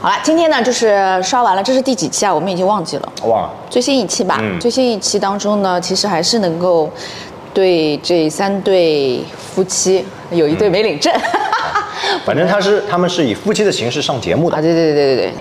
[0.00, 2.32] 好了，今天呢就是刷完了，这是第几期啊？
[2.32, 3.50] 我们已经忘记了，忘了。
[3.68, 4.38] 最新一期吧。
[4.40, 6.88] 嗯最新一期当中呢，其实还是能够
[7.52, 9.20] 对这三对
[9.54, 11.12] 夫妻，有一对没领证。
[12.24, 15.34] 反正他是他们是以夫妻的形式上节目啊，的，啊对对对对对。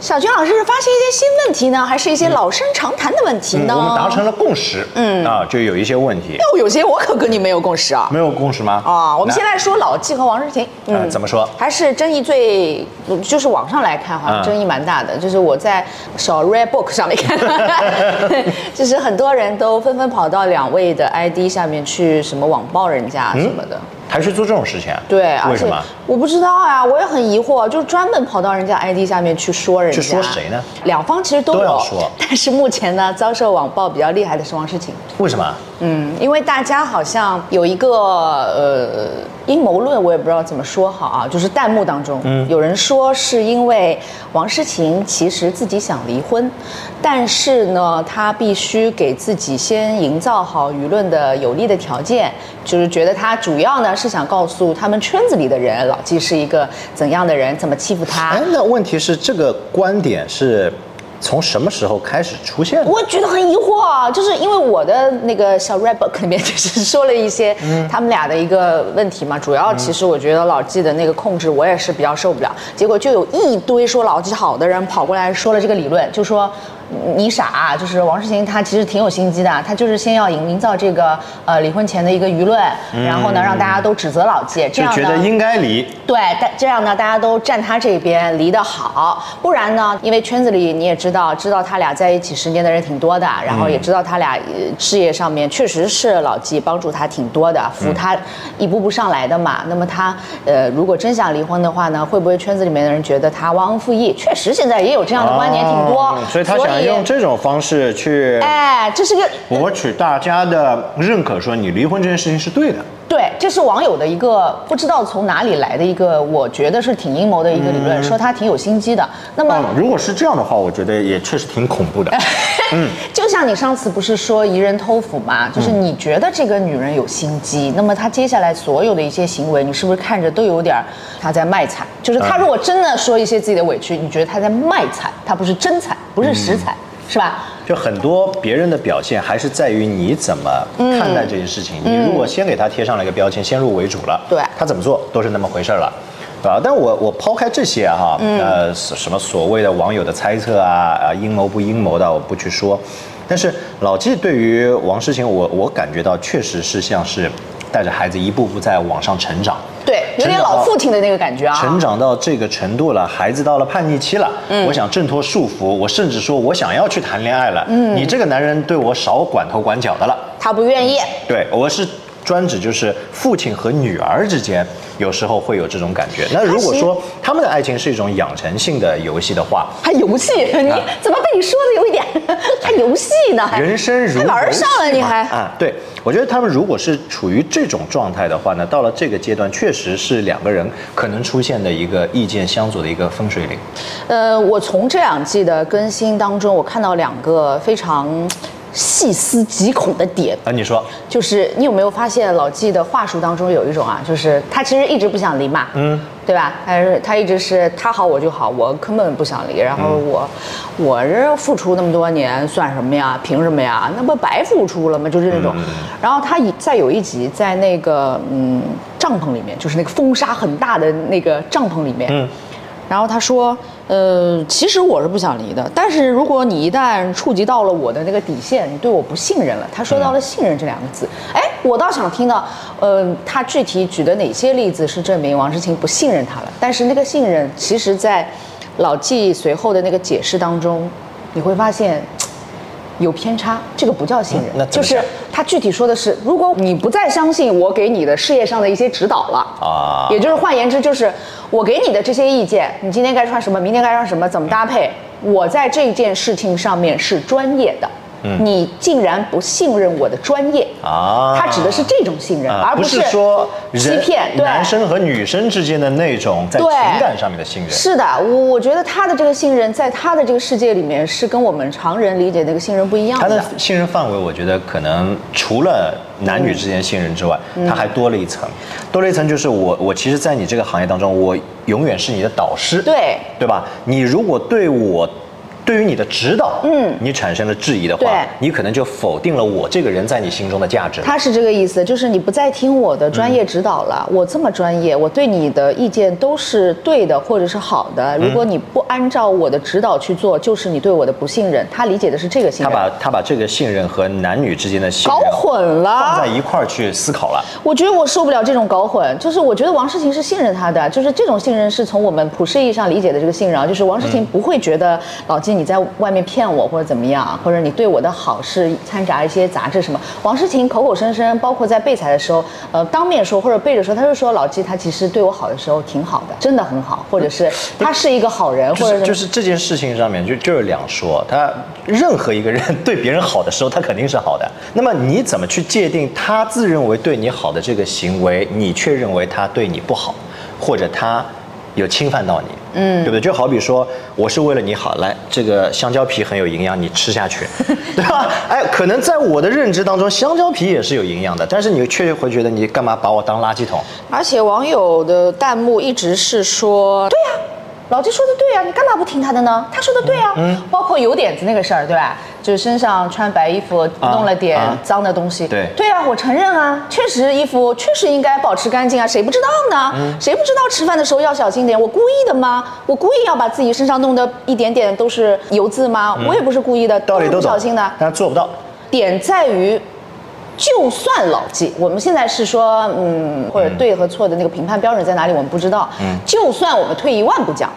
[0.00, 3.74] 小军老师是发现一些新问题呢，还是一些老生常谈的问题呢？
[3.76, 8.08] 我们达成了共识，嗯啊，就有一些问题，哟，有些我可跟你没有共识啊。
[8.12, 8.80] 没有共识吗？
[8.86, 11.48] 啊，我们那现在说老纪和王诗晴，呃怎么说？
[11.58, 12.86] 还是争议最，
[13.22, 15.16] 就是网上来看好像争议蛮大的。
[15.18, 15.84] 就是我在
[16.16, 17.48] 小 Red Book 上面看到，
[18.72, 23.80] 就是很多人都纷纷跑到两位的 ID 下面去什么网暴人家什么的。
[24.08, 25.02] 还去做这种事情啊？
[25.08, 25.76] 对，而且为什么？
[26.06, 30.00] 我不知道啊，我也很疑惑，就专门跑到人家 ID 下面去说人家。
[30.00, 30.62] 去说谁呢？
[30.84, 34.94] 两方其实都有，都要说但是目前呢，遭受网暴比较厉害的是王诗晴。
[35.18, 35.54] 为什么？
[35.80, 39.08] 嗯，因为大家好像有一个呃
[39.48, 43.98] 阴谋论，我也不知道怎么说好啊，就是弹幕当中，嗯有人说是因为
[44.32, 46.48] 王诗晴其实自己想离婚，
[47.02, 52.30] 但是呢，她必须给自己先营造好舆论的有利的条件，
[52.64, 60.72] 就是觉得她主要呢是想告诉他们圈子里的人，老纪是一个怎样的人，怎么欺负他哎。，那问题是这个观点是
[61.20, 62.90] 从什么时候开始出现的？
[62.90, 67.56] 我觉得很疑惑啊，就是因为我的那个小 Red Book 里面就是说了一些
[67.90, 76.50] 他们俩的一个问题嘛，主要其实我觉得老纪的那个控制我也是比较受不了，结果就有一堆说老纪好的人跑过来说了这个理论，就说。
[77.16, 82.60] 你傻、啊就是王诗晴，她其实挺有心机的，她就是先要营营造这个呃离婚前的一个舆论，
[83.04, 89.22] 然后呢让大家都指责老纪，觉得应该离，对，但这样呢，大家都站他这边，离得好。
[89.42, 94.40] 不然呢，因为圈子里你也知道，知道他俩在一起十年的人挺多的，然后也知道他俩呃
[94.78, 98.16] 事业上面确实是老纪帮助他挺多的，扶他
[98.56, 99.60] 一步步上来的嘛。
[99.68, 100.16] 那么他
[100.46, 104.14] 呃，如果真想离婚的话呢，会不会圈子里面的人觉得他忘恩负义？
[104.14, 112.78] 确实现在也有这样的观点挺多，哦所以他想用这种方式去哎，这是个博取大家的认可，说你离婚这件事情是对的。
[113.08, 119.08] 对，这是网友的一个不知道从哪里来的一个，我觉得是挺阴谋的一个理论，说他挺有心机的。
[119.34, 119.54] 那么。
[119.56, 122.12] 嗯，如果是这样的话，我觉得也确实挺恐怖的。
[122.74, 130.76] 嗯，就像你上次不是说疑人偷斧嘛，就是你觉得这个女人有心机，那么她接下来所有的一些行为，你是不是看着都有点
[131.18, 131.86] 她在卖惨？
[132.08, 136.74] 就是他如果真的说一些自己的委屈，你觉得他在卖惨，他不是真惨，不是实惨，
[137.06, 137.44] 是吧？
[137.66, 141.76] 就很多别人的表现还是在于你怎么看待这件事情。
[141.84, 145.92] 你如果先给他贴上了一个标签，先入为主了，对他怎么做都是那么回事儿了。
[146.40, 146.58] 对吧？
[146.64, 152.80] 但我我抛开这些哈、呃，什什么所谓的网友的猜测啊，啊阴谋不阴谋的，我不去说。
[153.26, 157.30] 但是老纪对于王诗晴，我我感觉到确实是像是
[157.72, 159.56] 带着孩子一步步在往上成长。
[159.84, 161.54] 对，有点老父亲的那个感觉啊。
[161.54, 170.16] 成长到这个程度了，孩子到了叛逆期了，嗯我想挣脱束缚，我甚至说我想要去谈恋爱了，嗯你这个男人对我少管头管脚的了。
[170.38, 170.98] 他不愿意。
[171.26, 171.88] 对，我是
[172.28, 174.66] 专指就是父亲和女儿之间
[174.98, 176.26] 有时候会有这种感觉。
[176.30, 182.04] 那如果说他们的爱情是一种养成性的游戏的话，还游戏，你 怎么被你说的有一点
[182.60, 183.50] 还游戏呢？
[183.58, 185.54] 人生如还玩上了，你还啊？
[185.58, 185.74] 对，
[186.04, 193.58] 我觉得他们如果是处于这种状态的话呢，到了这个阶段，确实是两个人可能出现的一个意见相左的一个分水岭。
[194.08, 198.06] 呃，我从这两季的更新当中，我看到两个非常
[198.72, 200.36] 细思极恐的点。
[200.44, 206.52] 啊，你说，就是你有没有发现老纪的话术当中有一种啊，就是他其实一直不想离嘛，嗯，对吧？
[206.64, 209.58] 他是他一直是他好我就好，我根本不想离。
[209.58, 210.28] 然后我、
[210.76, 213.18] 我这付出那么多年算什么呀？
[213.22, 213.90] 凭什么呀？
[213.96, 215.08] 那不白付出了吗？
[215.08, 215.54] 就是那种。
[216.00, 218.62] 然后他以在有一集在那个嗯
[218.98, 222.28] 帐篷里面，就是那个风沙很大的那个帐篷里面，嗯
[222.88, 223.54] 然后他说，
[223.88, 229.66] 呃，其实我是不想离的，但是如果你一旦触及到了我的那个底线，你对我不信任了。
[229.72, 232.46] 他说到了信任这两个字，哎，我倒想听到，
[232.80, 236.52] 呃，他具体举的哪些例子是证明王诗晴不信任他了？
[236.60, 238.30] 但是那个信任，其实在
[238.76, 240.88] 老纪随后的那个解释当中，
[241.32, 242.02] 你会发现。
[242.98, 245.00] 有偏差，这个不叫信任，嗯那就是
[245.32, 250.08] 他具体说的是，如果你不再相信我给你的事业上的一些指导了啊。
[250.10, 251.12] 也就是换言之，就是
[251.50, 254.90] 我给你的这些意见，你今天该穿什么，明天该穿什么，怎么搭配，
[255.22, 257.88] 我在这件事情上面是专业的，
[258.40, 264.36] 你竟然不信任我的专业啊他指的是这种信任，而不是说欺骗。
[264.36, 266.68] 男生和女生之间的那种在情
[267.00, 267.70] 感上面的信任。
[267.70, 273.28] 是的，我我觉得他的这个信任，在他的这个世界里面，是跟我们常人理解那个信任不一样的。
[273.28, 278.48] 他的信任范围，我觉得可能除了男女之间信任之外，嗯他还多了一层，
[278.90, 283.64] 多了一层就是我我其实，在你这个行业当中，我永远是你的导师，对对吧？
[283.84, 285.08] 你如果对我。
[285.68, 291.02] 对于你的指导，嗯，你产生了质疑的话对，你可能就否定了我这个人在你心中的价值。
[291.02, 294.08] 他是这个意思，就是你不再听我的专业指导了。
[294.10, 298.16] 我这么专业，我对你的意见都是对的或者是好的。
[298.16, 301.66] 如果你不按照我的指导去做，就是你对我的不信任。
[301.70, 306.26] 他理解的是这个信任他，把他把这个信任和男女之间的信任搞混了放在。
[306.26, 307.44] 一块儿去思考了。
[307.62, 320.00] 我觉得我受不了这种搞混，就是我觉得王诗晴是信任他的，就是这种信任是从我们普世意义上理解的这个信任啊，就是王诗晴不会觉得老季你在外面骗我或者怎么样，或者你对我的好是掺杂一些杂质什么。
[320.22, 331.52] 王诗晴口口声声，包括在备采的时候，呃，当面说或者背着说，他就说老季他其实对我好的时候挺好的，真的很好，或者是他是一个好人，或者是就是这件事情上面就就是两说，他
[331.84, 334.48] 任何一个人对别人好的时候，他肯定是好的。
[334.74, 340.14] 那么你怎么去界定他自认为对你好的这个行为，你却认为他对你不好，
[340.60, 341.24] 或者他
[341.78, 342.48] 有侵犯到你？
[342.74, 343.20] 嗯，对不对？
[343.20, 347.46] 就好比说，我是为了你好，来这个香蕉皮很有营养，你吃下去，
[347.96, 348.30] 对吧？
[348.48, 353.80] 哎，可能在我的认知当中，香蕉皮也是有营养的，但是你却会觉得你干嘛把我当垃圾桶？
[354.10, 357.40] 而且网友的弹幕一直是说，对呀、
[357.90, 359.64] 老季说的对呀、你干嘛不听他的呢？
[359.72, 362.16] 他说的对呀、嗯包括油点子那个事儿，对吧？
[362.42, 365.48] 就是身上穿白衣服弄了点啊脏的东西。
[365.48, 369.92] 对对啊，我承认啊，确实衣服确实应该保持干净啊，谁不知道呢？
[369.96, 371.80] 嗯谁不知道吃饭的时候要小心点？
[371.80, 372.62] 我故意的吗？
[372.86, 376.16] 我故意要把自己身上弄得一点点都是油渍吗？
[376.26, 377.90] 我也不是故意的，都懂不小心的。
[377.98, 378.48] 但是做不到。
[378.90, 379.80] 点在于，
[380.58, 385.88] 就算老纪，我们现在是说，嗯，或者对和错的那个评判标准在哪里，我们不知道。
[386.00, 387.70] 嗯，就算我们退一万步讲，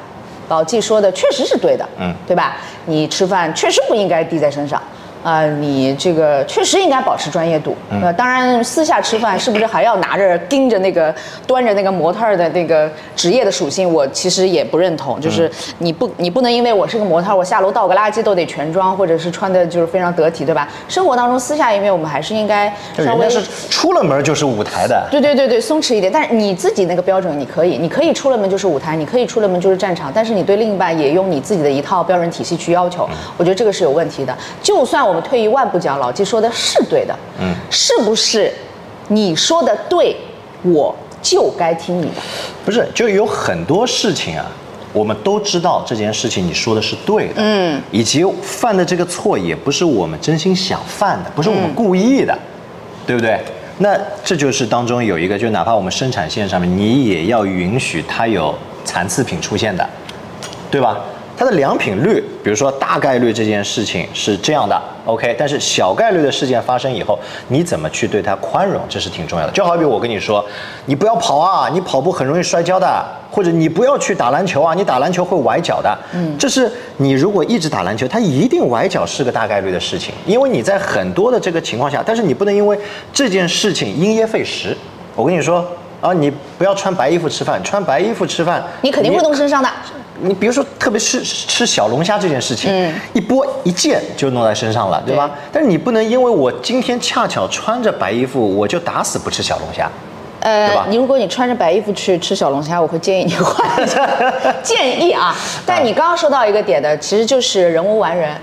[0.49, 2.57] 老纪说的确实是对的，嗯，对吧？
[2.87, 4.81] 你吃饭确实不应该滴在身上。
[5.23, 7.75] 啊、你这个确实应该保持专业度。
[8.01, 11.13] 呃，当然，私下吃饭是不是还要拿着盯着那个
[11.45, 13.91] 端着那个模特儿的那个职业的属性？
[13.91, 15.19] 我其实也不认同。
[15.21, 20.67] 就是你不你不能因为我是个模特儿，我下楼倒个垃圾都得全装，或者是穿的就是非常得体，对吧？
[20.87, 26.11] 生活当中私下因为，我们还是应该稍微就是出了门就是舞台的，对对对对，松弛一点。
[26.11, 33.07] 但是你自己那个标准你可以，你可以出了门就是舞台，你可以出了门就是战场，但是你对另一半也用你自己的一套标准体系去要求，
[33.37, 34.35] 我觉得这个是有问题的。
[34.61, 38.53] 就算我们退一万步讲，老纪说的是对的，嗯，是不是？
[39.07, 40.15] 你说的对，
[40.63, 42.21] 我就该听你的。
[42.63, 44.45] 不是，就有很多事情啊，
[44.93, 52.37] 我们都知道这件事情你说的是对的，嗯，以及犯的这个错也不是我们真心想犯的，不是我们故意的，
[53.05, 53.39] 对不对？
[53.79, 58.53] 那这就是当中有一个，就哪怕我们生产线上面，你也要允许它有
[58.85, 59.85] 残次品出现的，
[60.69, 60.99] 对吧？
[61.41, 67.17] 它的良品率，比如说大概率这件事情是这样的，OK，但是小概率的事件发生以后，
[67.47, 69.51] 你怎么去对它宽容，这是挺重要的。
[69.51, 70.45] 就好比我跟你说，
[70.85, 75.97] 你不要跑啊，你跑步很容易摔跤的，或者你不要去打篮球啊，你打篮球会崴脚的。
[76.13, 82.77] 嗯，这是你如果一直打篮球，它一定崴脚是个大概率的事情，因为你在很多的这个情况下，但是你不能因为
[83.11, 84.77] 这件事情因噎废食。
[85.15, 85.65] 我跟你说。
[86.01, 89.69] 啊，你不要穿白衣服吃饭，穿白衣服吃饭，你肯定会弄身上的。
[90.21, 95.31] 你比如说，特别是吃小龙虾这件事情，嗯一拨一溅就弄在身上了，对吧？
[95.51, 99.89] 但是你不能因为我今天恰巧穿着白衣服，我就打死不吃小龙虾。
[100.43, 104.09] 对吧，呃你如果你穿着白衣服去吃小龙虾，我会建议你换一下
[104.63, 105.35] 建议啊。
[105.65, 108.35] 但你刚刚说到一个点的，其实就是人无完人，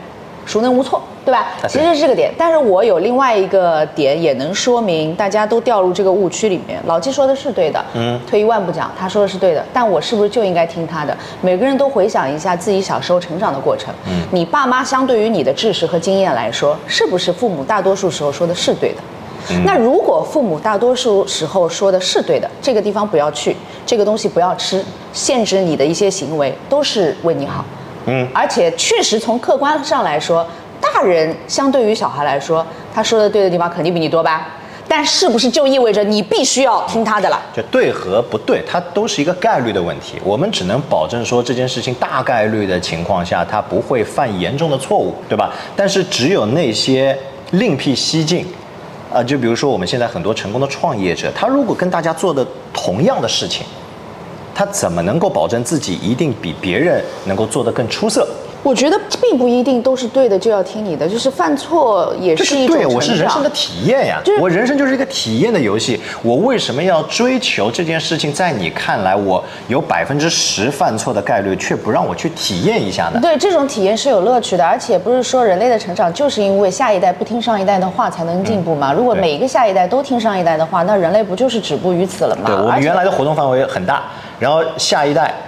[0.48, 1.48] 孰能无错，对吧？
[1.68, 6.80] 其实是这个点，但是我有另外一个点，也能说明大家都掉入这个误区里面。
[6.86, 11.14] 老季说的是对的，嗯，退一万步讲，他说的是对的，但我是不是就应该听他的？
[11.42, 19.02] 每个人都回想一下自己小时候成长的过程，嗯，你爸妈相对于你的知识和经验来说，是不是父母大多数时候说的是对的？
[19.64, 27.64] 那如果父母大多数时候说的是对的，这个地方不要去，这个东西不要吃，限制你的一些行为，都是为你好。
[27.70, 27.77] 嗯，
[28.34, 30.46] 而且确实从客观上来说，
[30.80, 34.46] 大人相对于小孩来说，他说的对的地方肯定比你多吧？
[34.90, 37.38] 但是不是就意味着你必须要听他的了？
[37.54, 40.18] 就对和不对，它都是一个概率的问题。
[40.24, 45.52] 我们只能保证说这件事情大概率的情况下，他不会犯严重的错误，对吧？
[45.76, 47.14] 但是只有那些
[47.50, 48.46] 另辟蹊径，
[49.12, 53.66] 啊，就比如说我们现在很多成功的创业者，他如果跟大家做的同样的事情，
[54.58, 58.26] 他怎么能够保证自己一定比别人能够做得更出色？
[58.64, 62.94] 我觉得并不一定都是对的就要听你的，就是犯错也是一种成长。
[62.96, 64.40] 我是人生的体验呀就是。
[64.40, 66.00] 我人生就是一个体验的游戏。
[66.24, 68.32] 我为什么要追求这件事情？
[68.32, 73.20] 在你看来，我有百分之十犯错的概率，却不让我去体验一下呢？
[73.22, 78.92] 对，这种体验是有乐趣的，而且不是说人类的成长就是因为下一代不听上一代的话才能进步吗？
[78.92, 82.42] 如果每一个下一代都听上一代的话，那人类不就是止步于此了吗？
[82.46, 84.02] 对，我们原来的活动范围很大，
[84.38, 85.47] 然后下一代。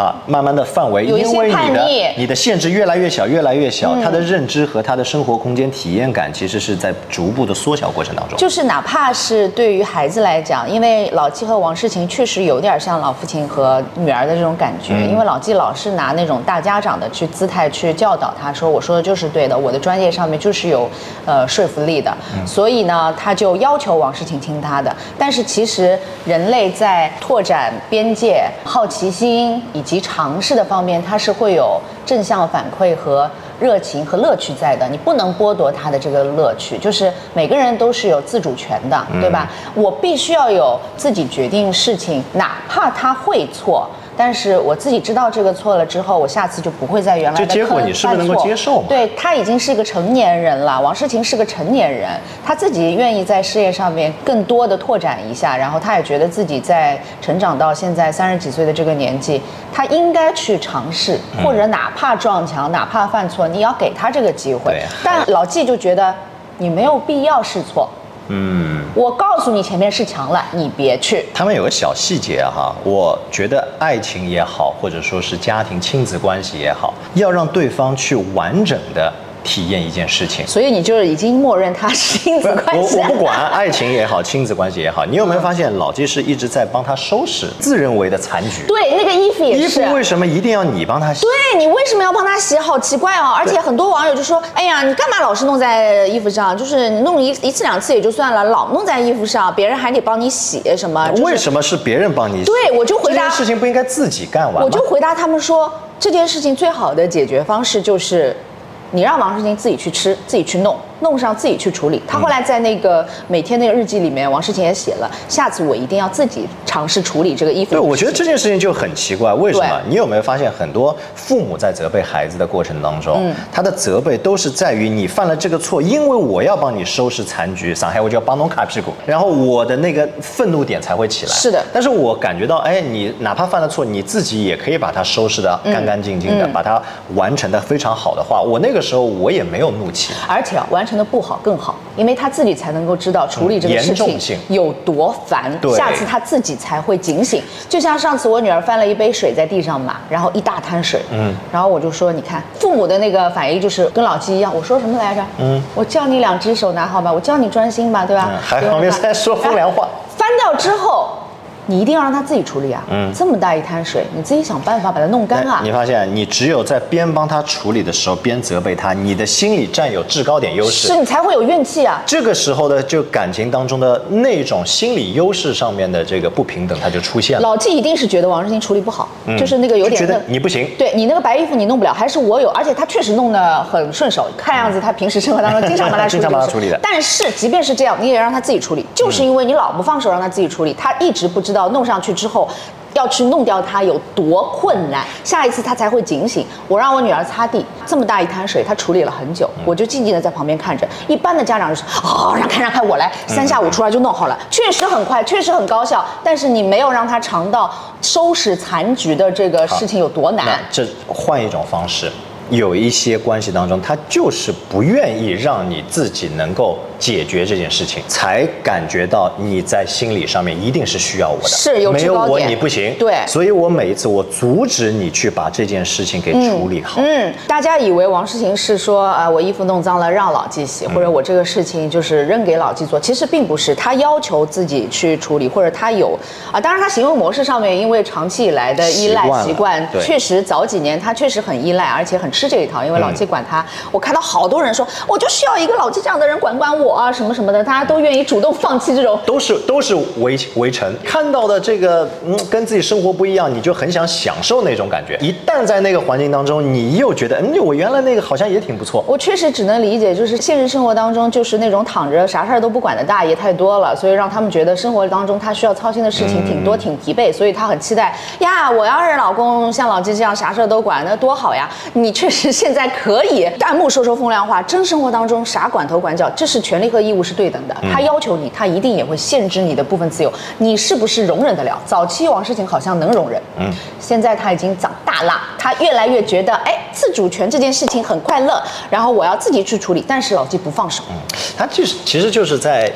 [0.00, 2.04] 啊，慢慢的范围，因为你的叛逆。
[2.04, 8.38] 嗯你的限制越来越小，越来越小，他的认知和他的生活空间体验感其实是在逐步的缩小过程当中。
[8.38, 15.10] 就是哪怕是对于孩子来讲，因为老纪和王诗晴确实有点像老父亲和女儿的这种感觉，嗯。
[15.10, 20.88] 因为老纪老是拿那种大家长的去姿态去教导他，说我说的就是对的，我的专业上面就是有
[21.26, 22.46] 呃说服力的，嗯。
[22.46, 24.94] 所以呢，他就要求王诗晴听他的。
[25.18, 33.28] 但是其实人类在拓展边界、好奇心以及尝试的方面，它是会有正向反馈和
[33.58, 36.76] 热情和乐趣在的，你不能剥夺他的这个乐趣。
[36.76, 39.50] 就是每个人都是有自主权的，对吧？
[39.74, 43.88] 我必须要有自己决定事情，哪怕他会错。
[44.20, 48.86] 但是我自己知道这个错了之后，我下次就不会在原来的这结果你是不是能够接受嘛？
[48.86, 52.10] 对他已经是一个成年人了，王诗晴是个成年人，
[52.44, 59.40] 他自己愿意在事业上面更多的拓展一下，然后他也觉得自己在成长到现在三十几岁的这个年纪，
[59.72, 61.42] 他应该去尝试，嗯。
[61.42, 64.78] 或者哪怕撞墙，哪怕犯错，你要给他这个机会。
[65.02, 66.14] 但老纪就觉得
[66.58, 67.88] 你没有必要试错，
[68.32, 71.26] 嗯，我告诉你前面是墙了，你别去。
[71.34, 80.46] 他们有个小细节哈，我觉得爱情也好，或者说是家庭亲子关系也好，要让对方去完整的体验一件事情。
[80.46, 88.62] 所以你就是已经默认他是亲子关系我我不管爱情也好，亲子关系也好，你有没有发现老纪是一直在帮他收拾自认为的残局？
[88.66, 89.86] 对，那个衣服也是衣是。
[89.86, 91.22] 服为什么一定要你帮他洗？
[91.22, 92.58] 对你为什么要帮他洗？
[92.58, 93.34] 好奇怪哦！
[93.36, 96.56] 而且很多网友就说：“哎呀，你干嘛老是弄在衣服上？
[96.56, 102.44] 就是你弄一一次两次也就算了，老弄在衣服上，别人还得帮你洗什么？”就是为什么是别人帮你洗？
[102.44, 104.60] 对我就回答这件事情不应该自己干完吗？
[104.62, 108.36] 我就回答他们说，这件事情最好的解决方式就是，
[108.92, 112.02] 你让王诗晴自己去吃，自己去弄，弄上自己去处理。
[112.06, 117.72] 他后来在那个每天那个日记里面，王诗晴也写了，下次我一定要自己尝试处理这个衣服。
[117.72, 119.80] 对，我觉得这件事情就很奇怪，为什么？
[119.88, 131.32] 你有没有发现，很多父母在责备孩子的过程当中，嗯他的责备都是在于你犯了这个错，因为我要帮你收拾残局，上海我就要帮侬卡屁股，然后我的那个愤怒点才会起来。
[131.32, 136.80] 是的但是我感觉到，哎，你哪怕犯了错，你自己也可以把它收拾的干干净净的，嗯把它
[137.14, 140.12] 完成的非常好的话，我那个时候我也没有怒气。
[140.28, 147.40] 而且啊完成的不好更好，因为他自己才能够知道处理这个嗯事情有多烦，对下次他自己才会警醒。
[147.68, 155.22] 就像上次我女儿翻了一杯水在地上嘛，然后一大滩水，嗯，然后我就说，你看父母的那个反应就是跟老纪一样，我说什么来着？
[155.38, 158.28] 嗯，我叫你两只手拿好吧，我叫你专心吧，对吧？
[158.32, 159.88] 嗯还对吧旁边在说风凉话。
[160.18, 161.10] 翻掉之后。
[161.70, 162.82] 你一定要让他自己处理啊！
[162.90, 165.64] 嗯，这么大一滩水，你自己想办法把它弄干啊哎！
[165.64, 170.96] 你发现，你只有在边帮他处理的时候，边责备他，你的心里占有制高点优势是。
[170.96, 172.02] 你才会有运气啊！
[172.04, 177.42] 这个时候的就感情当中的那种心理优势上面的这个不平等，它就出现了。
[177.42, 179.08] 老纪一定是觉得王志新处理不好，
[179.38, 192.48] 就是那个有点觉得点你不行，对你那个白衣服你弄不了，还是我有，而且他确实弄得很顺手，看样子他平时生活当中经常帮他处理，经常帮他处理的但是即便是这样，你也让他自己处理，就是因为你老不放手让他自己处理，他一直不知道弄上去之后。
[192.94, 196.44] 要去弄掉它有多困难，下一次他才会警醒。
[196.66, 200.84] 我让我女儿擦地，这么大一滩水，她处理了很久，我就静静的在旁边看着。
[201.06, 206.04] 一般的家长就是哦，让开让开，我来，三下五除二就弄好了，确实很快，确实很高效。
[206.24, 210.58] 但是你没有让他尝到收拾残局的这个事情有多难。
[210.68, 212.10] 这换一种方式，
[212.50, 222.94] 有一些关系当中，他就是不愿意让你自己能够解决这件事情，才感觉到你在心理上面一定是需要我的，是有没有我你不行。
[222.98, 223.24] 对。
[223.26, 227.00] 所以我每一次我阻止你去把这件事情给处理好。
[227.02, 236.18] 嗯，大家以为王诗晴是说啊、我衣服弄脏了让老纪洗，或者我这个事情就是扔给老纪做，其实并不是，他要求自己去处理，或者他有
[236.52, 243.14] 啊，当然他行为模式上面因为长期以来的依赖习惯确实早几年他确实很依赖，而且很吃这一套，因为老嗯。
[243.20, 249.16] 纪管他，我看到好多人说，我就需要一个老纪这样的人管管我，我啊什么什么的，大家都愿意主动放弃这种。
[249.24, 255.16] 都是都是围围城，看到的这个嗯跟自己生活不一样，你就很想享受那种感觉。
[255.20, 259.04] 一旦在那个环境当中，你又觉得嗯我原来那个好像也挺不错。
[259.06, 271.70] 我确实只能理解，就是现实生活当中，就是那种躺着啥事儿都不管的大爷太多了，所以让他们觉得生活当中他需要操心的事情挺多、挺疲惫，所以他很期待呀，我要是老公像老纪这样啥事儿都管，那多好呀！
[271.92, 277.76] 你确实现在可以弹幕说说风凉话，真生活当中啥管头管脚，这是权利和义务是对等的。
[277.92, 281.78] 他要求你，他一定也会限制你的部分自由，你是不是容忍得了？
[281.84, 283.70] 早期王诗晴好像能容忍，嗯，
[284.00, 291.04] 现在他已经长大了，他越来越觉得，哎，自主权这件事情很快乐，然后我要自己去处理，但是老纪不放手。
[291.10, 291.16] 嗯
[291.58, 292.90] 他就是其实就是在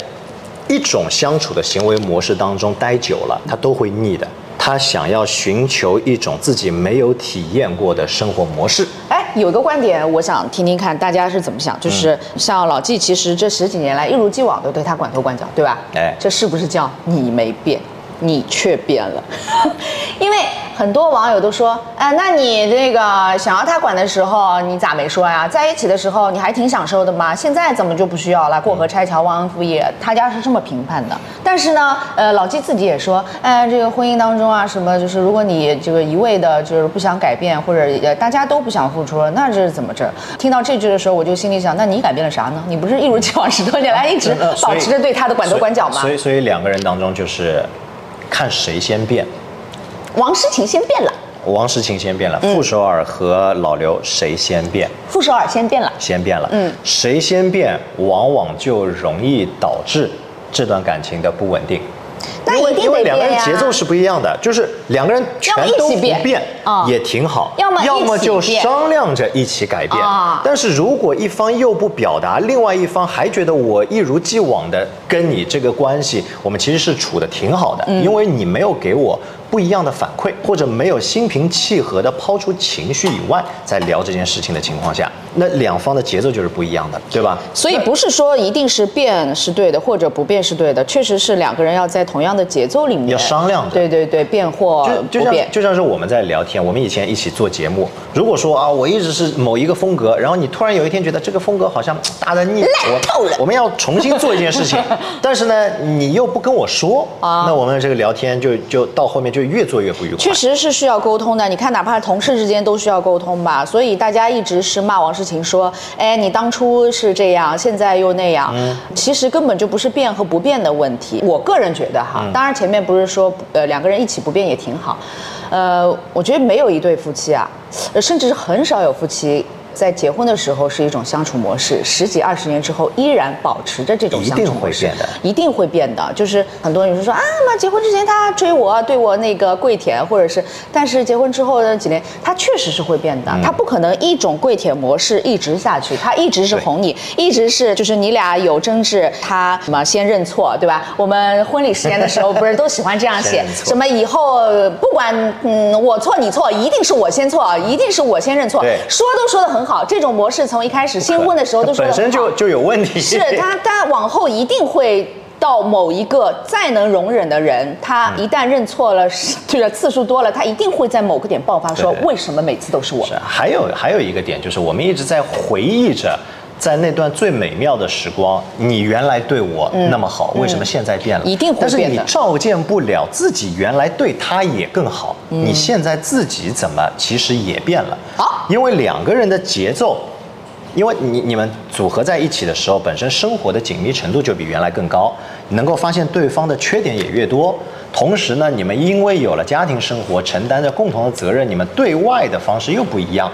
[0.68, 4.26] 一种相处的行为模式当中待久了，他都会腻的。
[4.56, 8.86] 他想要寻求一种自己没有体验过的生活模式。
[9.10, 15.78] 哎，有一个观点，我想听听看大家是怎么想，就是像老纪，其实这十几年来一如既往的对他管头管脚，对吧？
[15.94, 16.14] 哎。
[16.18, 17.80] 这是不是叫你没变，
[18.24, 19.22] 你却变了？
[20.18, 20.38] 因为
[20.76, 22.98] 很多网友都说，哎，那你这个
[23.38, 25.46] 想要他管的时候，你咋没说呀？
[25.46, 28.60] 在一起的时候你还挺享受的嘛，现在怎么就不需要了？
[28.60, 31.16] 过河拆桥，忘恩负义，他家是这么评判的。
[31.42, 40.10] 但是呢，呃，老纪自己也说，哎，这个婚姻当中啊，什么就是如果你这个一味的就是不想改变，或者呃大家都不想付出，那这是怎么着？
[40.38, 42.64] 听到这句的时候，我就心里想，那你改变了啥呢？
[42.66, 46.10] 你不是一如既往十多年来一直 保持着对他的管头管脚吗所？
[46.10, 47.64] 以所以两个人当中就是
[48.34, 49.24] 看谁先变。
[50.16, 51.12] 王诗晴先变了，
[51.46, 54.90] 王诗晴先变了，嗯傅首尔和老刘谁先变？
[55.08, 55.92] 傅首尔先变了。
[56.00, 56.48] 先变了。
[56.50, 60.10] 嗯谁先变，往往就容易导致
[60.50, 61.80] 这段感情的不稳定。
[62.46, 66.22] 那一定因为因为两个人节奏是不一样的，就是两个人全都不变。
[66.22, 66.86] 变啊。
[66.88, 70.00] 也挺好，要么要么就商量着一起改变。
[70.00, 70.40] 啊。
[70.44, 78.02] 但是如果一方又不表达，另外一方还觉得我一如既往的跟你这个关系，我们其实是处的挺好的，嗯。
[78.02, 79.18] 因为你没有给我
[79.54, 87.38] 不一样的反馈，或者没有心平气和的抛出情绪以外，在聊这件事情的情况下，那两方的节奏就是不一样的，对吧？
[87.54, 95.48] 所以不是说一定是变是对的，或者不变是对的，确实是两个人要在同样的节奏里面要商量着对对对，变或就就像不变。
[95.52, 104.82] 就像是我们在聊天，我们以前一起做节目，如果说啊，我一直是某一个风格，然后你突然有一天觉得这个风格好像大的腻，烂透了我我们要重新做一件事情，
[105.22, 110.18] 但是呢，你又不跟我说，啊那我们这个聊天就就到后面就越做越不愉快。
[110.18, 113.64] 确实是需要沟通的，你看，哪怕同事之间都需要沟通吧。
[113.64, 118.54] 所以大家一直是骂王诗晴说，哎，你当初是这样，现在又那样。
[118.94, 121.20] 其实根本就不是变和不变的问题。
[121.24, 124.98] 我个人觉得哈，当然前面不是说呃两个人一起不变也挺好，
[125.50, 127.48] 呃，我觉得没有一对夫妻啊，
[127.92, 129.44] 呃甚至是很少有夫妻。
[129.74, 136.12] 在结婚的时候是一种相处模式，十几二十年之后依然保持着这种一定相处模式，会变的一定会变的。
[136.14, 143.32] 就是很多女生说啊，那结婚之前他追我，对我那个跪舔，或者是，但是结婚之后的几年，他确实是会变的。
[143.42, 150.94] 他不可能一种跪舔模式一直下去，他一直是哄你，一直是就是你俩有争执，他什么先认错，对吧？
[150.96, 154.40] 我们婚礼时间的时候不是都喜欢这样写什么以后
[154.80, 159.84] 不管嗯我错你错，一定是我先错，一定是我先认错，说都说的很好。
[159.84, 163.00] 这种模式从一开始新婚的时候都说本身就就有问题。
[163.00, 165.06] 是他，他往后一定会
[165.38, 169.06] 到某一个再能容忍的人，他一旦认错了，
[169.46, 173.14] 这 个次数多了，他一定会在某个点爆发，说为什么每次都是我是？
[173.24, 176.18] 还有还有一个点就是，我们一直在回忆着。
[176.64, 181.24] 在那段最美妙的时光，你原来对我那么好，为什么现在变了？
[181.26, 187.98] 嗯一定会但是变的你照见不了自己原来对他也更好，嗯你现在自己怎么其实也变了？
[188.16, 190.00] 好因为两个人的节奏，
[190.74, 195.14] 因为你你们组合在一起的时候，本身生活的紧密程度就比原来更高，
[195.50, 197.54] 能够发现对方的缺点也越多。
[197.92, 203.30] 同时呢，你们因为有了家庭生活，承担着共同的责任，你们对外的方式又不一样。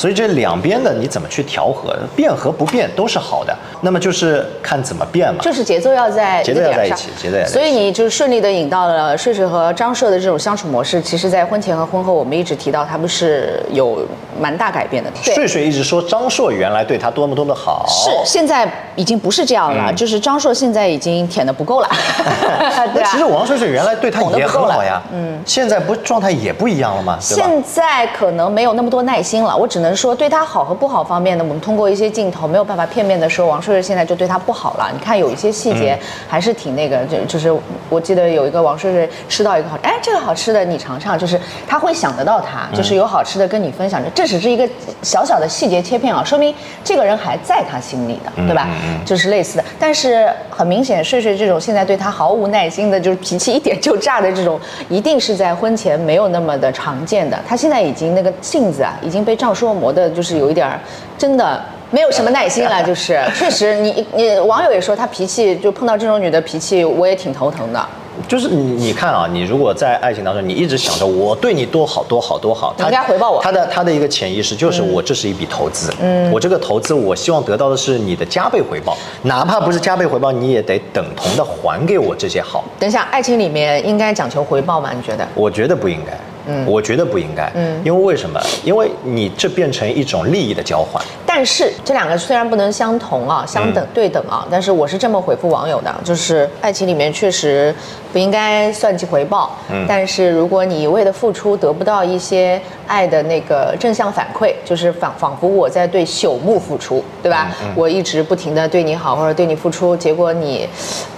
[0.00, 3.54] 所以这两边的你怎么去调和，变和不变都是好的。
[3.82, 5.42] 那么就是看怎么变嘛。
[5.42, 11.02] 就是节奏要在节奏要在一起节奏要在一起所以你就顺利的引到了睡睡和张硕的这种相处模式。
[11.02, 14.02] 其实，在婚前和婚后，我们一直提到他们是有
[14.40, 15.10] 蛮大改变的。
[15.22, 21.88] 睡睡一直说张硕原来对他多么多么好，是，现在已经不是这样嗯了，就是张硕现在已经舔的不够了，
[22.94, 27.18] 对啊那其实王睡睡原来对他也很好呀，嗯，现在不状态也不一样了吗？
[27.20, 34.88] 现在可能没有那么多耐心了，我只能能说对他好和不好方面呢，我们通过一些镜头没有办法片面的说王睡睡现在就对他不好了。
[34.92, 35.98] 你看有一些细节
[36.28, 37.52] 还是挺那个，就就是
[37.88, 44.68] 我记得有一个王睡睡吃到一个好，哎，这个好吃的你尝尝，就是他会想得到他，就是有好吃的跟你分享着，这只是一个
[45.02, 48.68] 小小的细节切片啊，说明这个人还在他心里的，对吧？
[49.04, 57.36] 就是类似的，但是很明显，睡睡这种现在对他毫无耐心的，就是脾气一点就炸的这种，一定是在婚前没有那么的常见的。
[57.48, 60.80] 他现在已经那个性子啊，已经被丈说磨的，就是有一点儿
[61.16, 62.82] 真的没有什么耐心了。
[62.82, 67.80] 就是确实，你你网友也说他脾气，就碰到这种女的脾气，我也挺头疼的。
[68.28, 82.64] 就是你你看啊，你如果在爱情当中，你一直想着我对你多好多好多好，他应该回报我他的他的一个潜意识就是我这是一笔投资，嗯，我这个投资我希望得到的是你的加倍回报，哪怕不是加倍回报，你也得等同的还给我这些好。
[82.78, 84.90] 等一下，爱情里面应该讲求回报吗？
[84.94, 85.26] 你觉得？
[85.34, 86.12] 我觉得不应该，
[86.50, 88.40] 嗯，我觉得不应该，嗯，因为为什么？
[88.64, 91.02] 因为你这变成一种利益的交换。
[91.32, 97.72] 但是这两个虽然不能相同啊，相等对等啊，但是我是这么回复网友的，就是爱情里面确实
[98.12, 99.56] 不应该算计回报。
[99.70, 107.52] 嗯，但是如果你一味的付出得不到一些爱的那个正向反馈，就是仿仿佛我在对朽木付出，对吧？
[107.76, 110.68] 我一直不停的对你好或者对你付出，结果你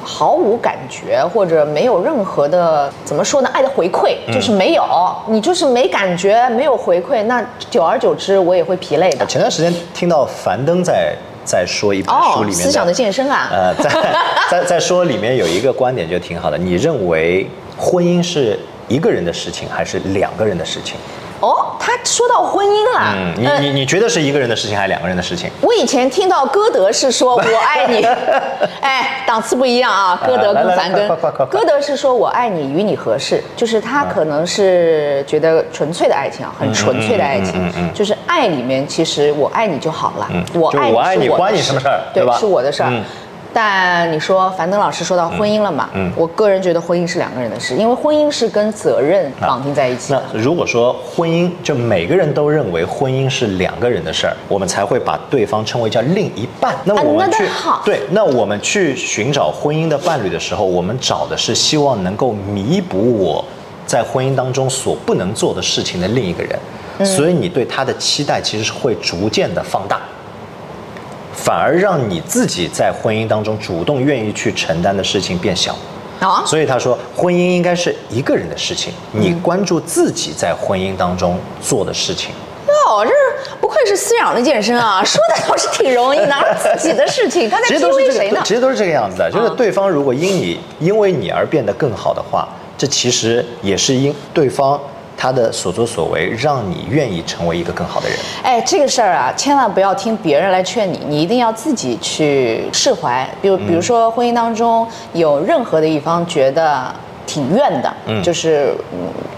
[0.05, 3.48] 毫无感觉或者没有任何的怎么说呢？
[3.55, 4.85] 爱的回馈就是没有，
[5.27, 9.25] 你就是没感觉，没有回馈，那久而久之我也会疲累的。
[9.25, 9.72] 前段时间
[10.03, 13.88] 听到樊登在在说一本书里面思想的健身啊，呃，在
[14.51, 17.47] 在在说里面有一个观点就挺好的，你认为
[17.79, 20.97] 婚姻是一个人的事情还是两个人的事情？
[21.42, 23.14] 哦，他说到婚姻了。
[23.16, 25.50] 嗯，你你你觉得是一个人的事情还是两个人的事情？
[25.61, 28.07] 我以前听到歌德是说我爱你，
[28.81, 30.20] 哎，档次不一样啊。
[30.24, 31.09] 歌德跟樊根，
[31.50, 42.37] 歌德是说我爱你与你合适，就是他可能是觉得纯粹的爱情啊，很纯粹的爱情，就是爱里面其实我爱你就好了，我爱我爱你关你什么事儿，对吧？
[42.38, 42.92] 是我的事儿。
[43.55, 45.88] 但你说樊登老师说到婚姻了嘛？
[45.95, 50.12] 嗯，我个人觉得婚姻是两个人的事，因为婚姻是跟责任绑定在一起。
[50.12, 56.75] 那如果说婚姻就每个人都认为婚姻是两个人的事儿，我们才会把对方称为叫另一半。
[56.85, 57.45] 那我们去
[57.85, 63.45] 对，那我们去寻找婚姻的伴侣的时候，我们找的是希望能够弥补我
[63.87, 66.59] 在婚姻当中所不能做的事情的另一个人。
[67.05, 70.01] 所以你对他的期待其实是会逐渐的放大。
[71.35, 75.75] 反而让你自己在婚姻当中主动愿意去承担的事情变小，
[76.21, 82.31] 啊，所以他说婚姻应该是一个人的事情，你关注自己在婚姻当中做的事情。
[82.66, 83.11] 哟，这
[83.61, 94.81] 不愧是思想的健身啊， 说的倒是挺容易，拿自己的事情， 他在其实都是这个，其实都是这个样子的，就是对方如果因你因为你而变得更好的话，这其实也是因对方。
[95.23, 98.19] 他的所作所为让你愿意成为一个更好的人。
[98.43, 103.25] 哎，这个事儿啊，千万不要听别人来劝你，你一定要自己去释怀。
[103.41, 106.93] 比如，比如说婚姻当中有任何的一方觉得。
[107.33, 108.75] 挺怨的，嗯，就是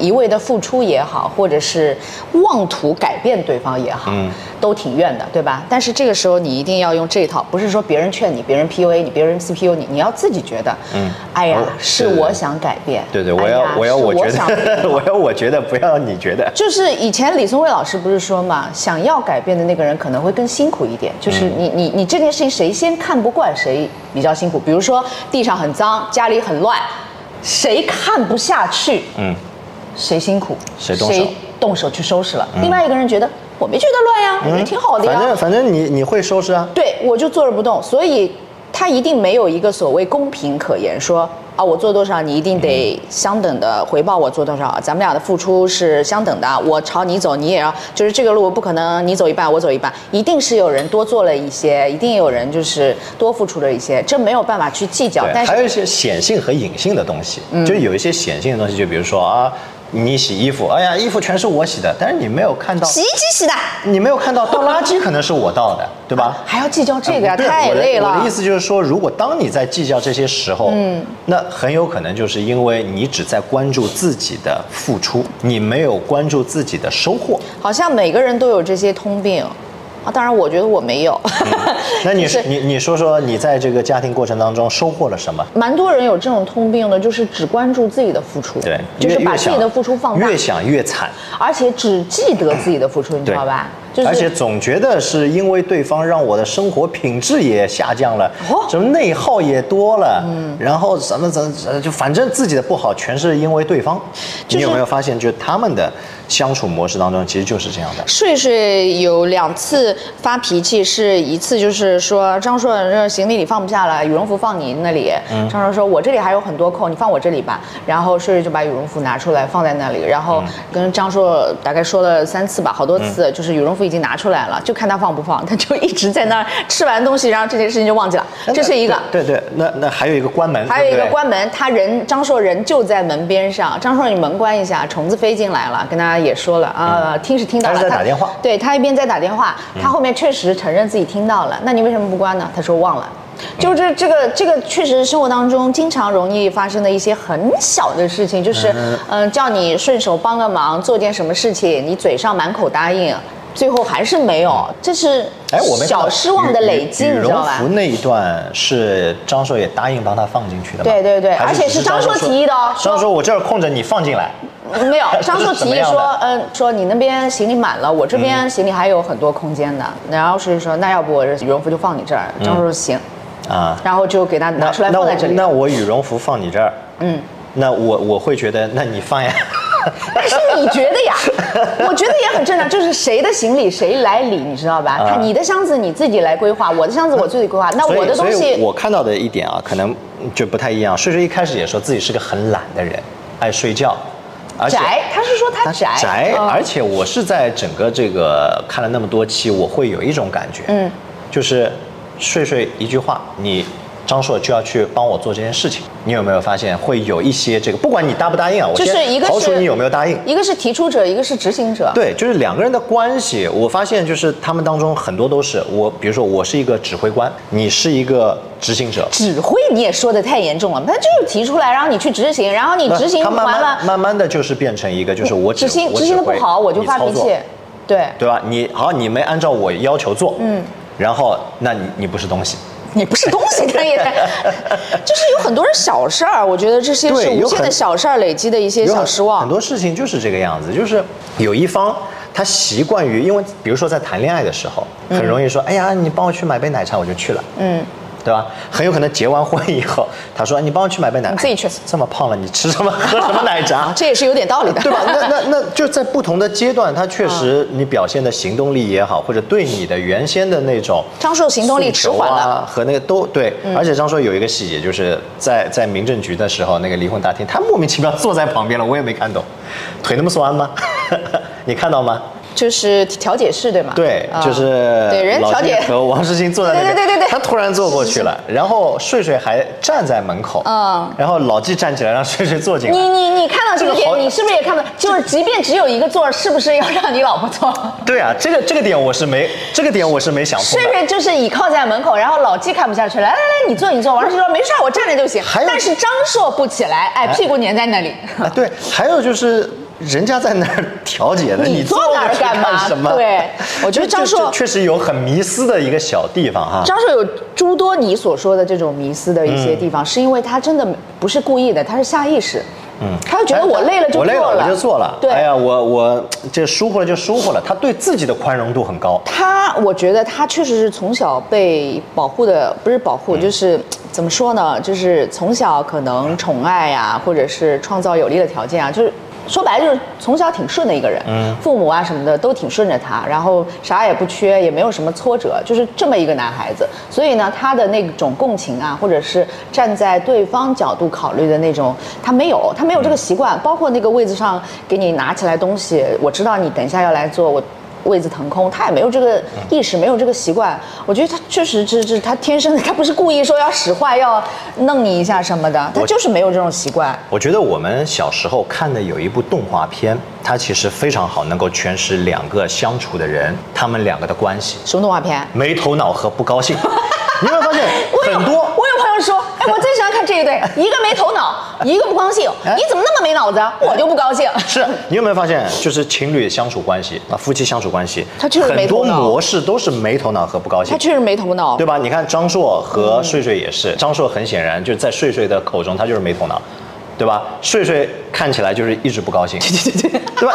[0.00, 1.96] 一味的付出也好，或者是
[2.33, 4.28] 妄图改变对方也好，嗯，
[4.61, 5.62] 都挺怨的，对吧？
[5.68, 16.50] 但是这个时候你一定要用这一套，不是说别人劝你，别人 PUA 你，别人 CPU 你，你要自己觉得，嗯，哎呀，是我想改变，对对，我要我要我觉得， 我要我觉得，不要你觉得。
[16.52, 26.76] 就是以前李松蔚老师不是说嘛，想要改变的那个人可能会更辛苦一点，就是你你你这件事情谁先看不惯谁比较辛苦，比如说地上很脏，家里很乱。
[27.44, 29.02] 谁看不下去？
[29.18, 29.35] 嗯，
[29.94, 30.57] 谁辛苦？
[30.78, 31.26] 谁动手？
[31.61, 32.48] 动手去收拾了。
[32.62, 33.28] 另外一个人觉得
[33.59, 35.12] 我没觉得乱呀，我觉得挺好的呀。
[35.12, 36.66] 反正反正你你会收拾啊。
[36.74, 38.33] 对，我就坐着不动，所以
[38.74, 41.26] 他一定没有一个所谓公平可言，说。
[41.56, 46.48] 啊，我做多少，你一定得相等的回报我做多少，咱们俩的付出是相等的。
[46.66, 55.24] 我朝你走，你也要，就是这个路不可能你走一半我走一半，一定是有人多做了一些，一定有人就是多付出了一些，这没有办法去计较。
[55.32, 59.52] 但是还有一些显性和隐性的东西，就有一些显性的东西，就比如说啊。
[59.94, 63.52] 你洗衣服，哎呀，衣服全是我洗的，但是你没有看到洗衣机洗的，
[63.85, 66.38] 你没有看到倒垃圾可能是我倒的， 对吧？
[66.44, 68.09] 还要计较这个呀，太累了。
[68.09, 77.38] 我的意思就是说，如果当你在计较这些时候，嗯，那很有可能就是因为你只在关注自己的付出，你没有关注自己的收获。
[77.61, 79.46] 好像每个人都有这些通病。
[80.04, 81.18] 啊，当然，我觉得我没有。
[82.04, 85.44] 那你 是你你说说，你在这个家庭过程当中收获了什么？
[85.54, 93.68] 蛮多人有这种通病的，就是只关注自己的付出，对，就是把自己的付出放大，越想越惨，而且只记得自己的付出，你知道吧？
[93.94, 104.00] 就是而且总觉得是因为对方让我的生活品质也下降了，哦什么内耗也多了，嗯，然后什么怎么呃就反正自己的不好全是因为对方。
[104.48, 105.92] 就是你有没有发现，就他们的
[106.28, 108.04] 相处模式当中其实就是这样的？
[108.06, 115.12] 睡睡有两次发脾气，是一次就是说张硕这行李你放不下了，羽绒服放你那里。
[115.30, 128.26] 嗯张硕说：“我这里还有很多扣，你放我这里吧。”然后睡睡就把羽绒服拿出来放在那里，然后嗯跟张硕大概说了三次吧，好多次，就是羽绒服已经拿出来了，就看他放不放，他就一直在那儿吃完东西，然后这件事情就忘记了。
[128.54, 128.98] 这是一个。
[129.12, 133.78] 对对，那那还有一个关门，还有一个关门，他人张硕人就在门边上。
[133.80, 137.74] 张硕，你门关一下，虫子飞进来了，跟大家也说了啊，听是听到了。
[137.74, 141.59] 嗯他是在打电话嗯对他一边在打电话，他后面确实承认自己听到了。
[141.64, 142.48] 那你为什么不关呢？
[142.55, 143.09] 他说忘了。
[143.59, 148.72] 就这这个这个确实生活当中经常容易发生的一些很小的事情，就是
[149.11, 153.14] 嗯、叫你顺手帮个忙，做件什么事情，你嘴上满口答应，
[153.54, 157.68] 最后还是没有，这是哎，我们小失望的累积，你知道吧羽绒？
[157.68, 160.82] 服那一段是张硕也答应帮他放进去的？
[160.82, 164.30] 对对对而且是张硕提议的哦张硕，我这儿空着，你放进来。
[164.90, 169.84] 没有， 张硕提议说嗯、说你那边行李满了，我这边行李还有很多空间的。
[170.10, 172.26] 然后是说，那要不我这羽绒服就放你这儿。
[172.42, 172.98] 张硕说行，
[173.48, 175.34] 啊，然后就给他拿出来那我放在这里。
[175.34, 177.20] 那我羽绒服放你这儿，嗯，
[177.52, 179.32] 那我我会觉得，那你放呀。
[180.14, 181.14] 但是你觉得呀？
[181.87, 185.16] 我觉得也很正常，就是谁的行李谁来理，你知道吧？
[185.20, 187.70] 你的箱子你自己来规划，我的箱子我自己规划。
[187.77, 189.94] 那我的东西，我看到的一点啊，可能
[190.35, 190.97] 就不太一样。
[190.97, 192.92] 睡睡一开始也说自己是个很懒的人，
[193.40, 193.97] 爱睡觉，
[194.59, 200.90] 而且宅，他是说他宅，宅，嗯而且我是在整个这个看了那么多期，我会有一种感觉，嗯，
[201.31, 201.70] 就是
[202.18, 203.64] 睡睡一句话，你
[204.06, 210.18] 张硕就要去帮我做这件事情，你有没有发现会有一些这个，不管你答不答应啊，我就是先一个是刨除你有没有答应。
[210.26, 211.90] 一个是提出者，一个是执行者。
[211.94, 227.34] 对，就是两个人的关系，我发现就是他们当中很多都是我，比如说我是一个指挥官，你是一个执行者，指挥你也说的太严重了，他就是提出来，然后你去执行，然后你执行完了慢，慢慢的就是变成一个，就是我执行执行的不好，我就发脾气。
[227.86, 228.40] 对，对吧？
[228.48, 230.62] 你好，你没按照我要求做，嗯，
[230.96, 232.56] 然后那你你不是东西，
[232.94, 233.96] 你不是东西，他也
[235.04, 239.40] 就是有很多人小事儿，我觉得这些是无限的小事儿累积的一些小失望。
[239.40, 241.02] 很多事情就是这个样子，就是
[241.38, 241.94] 有一方
[242.33, 247.85] 他习惯于，因为比如说在谈恋爱的时候，很容易说，哎呀，你帮我去买杯奶茶，我就去了，嗯，
[248.24, 248.46] 对吧？
[248.70, 253.92] 很有可能结完婚以后，他说你帮我去买杯奶茶，你自己去哎这么胖了，你吃什么 喝什么奶茶？
[253.96, 255.00] 这也是有点道理的， 对吧？
[255.06, 263.52] 那那那就在不同的阶段，他确实你表现的行动力也好，或者对你的原先的那种张硕行动力迟缓了和那个都对。
[263.76, 269.44] 而且张硕有一个细节，就是在在民政局的时候，那个离婚大厅，他莫名其妙坐在旁边了，我也没看懂，
[270.02, 270.70] 腿那么酸吗？
[271.66, 272.22] 你看到吗？
[272.54, 273.92] 就是调解室对吗？
[273.96, 284.82] 对，啊就是对人调解和王世清坐在那边， 对对对对对他突然坐过去了，然后睡睡还站在门口，嗯然后老纪站起来让睡睡坐进来，你你你看到这个点，你是不是也看到？
[284.96, 287.72] 就是即便只有一个座，是不是要让你老婆坐？
[288.06, 290.66] 对啊，这个这个点我是没，这个点我是没想通。
[290.80, 294.14] 睡睡就是倚靠在门口，然后老纪看不下去，来来来，你坐你坐。
[294.14, 298.14] 王世说没事，我站着就行但是张硕不起来，哎，屁股粘在那里。
[298.38, 299.68] 啊，对，还有就是
[300.00, 303.12] 人家在那儿调解呢，你你坐那儿干嘛什么？
[303.12, 303.48] 对
[303.85, 306.83] 我觉得张硕确实有很迷思的一个小地方哈。
[306.85, 310.87] 张硕有诸多你所说的这种迷思的一些地方，是因为他真的
[311.20, 312.62] 不是故意的，他是下意识。
[313.00, 315.18] 嗯，他就觉得我累了就我累做了我就做了。
[315.20, 319.20] 对，哎呀，我我这疏忽了就疏忽了，他对自己的宽容度很高。
[319.24, 323.80] 他，我觉得他确实是从小被保护的，不是保嗯护，就是
[324.12, 324.80] 怎么说呢？
[324.80, 329.12] 就是从小可能宠爱呀、或者是创造有利的条件啊，就是
[329.46, 336.88] 说白了就是从小挺顺的一个人，嗯，父母啊什么的都挺顺着他，然后啥也不缺，也没有什么挫折，就是这么一个男孩子。
[337.11, 343.59] 所以呢，他的那种共情啊，或者是站在对方角度考虑的那种，他没有，他没有这个习惯。
[343.61, 347.62] 包括那个位子上给你拿起来东西，我知道你等一下要来做，我。
[348.04, 350.78] 位子腾空，他也没有这个意识，没有这个习惯。
[351.04, 354.42] 我觉得他确实这这他天生的，他不是故意说要使坏，要
[354.78, 357.18] 弄你一下什么的，他就是没有这种习惯。
[357.30, 365.46] 我觉得我们小时候看的有一部动画片，它其实非常好，能够诠释两个相处的人他们两个的关系，什么动画片？
[365.52, 366.76] 没头脑和不高兴。
[367.42, 367.84] 你有没有发现
[368.32, 368.64] 很多？
[369.20, 372.50] 说，哎，我最喜欢看这一对，一个没头脑，一个不高兴。
[372.64, 373.61] 哎你怎么那么没脑子？
[373.81, 374.48] 我就不高兴。
[374.66, 380.98] 是你有没有发现，就是情侣相处关系啊，夫妻相处关系，他确实没很多模式都是没头脑和不高兴他。
[380.98, 381.77] 确实没头脑。
[381.77, 381.98] 对吧？
[381.98, 386.61] 你看张硕和睡睡也是，张硕很显然就是在睡睡的口中，他就是没头脑，
[387.16, 387.42] 对吧？
[387.62, 390.55] 睡睡看起来就是一直不高兴，对对对，对吧？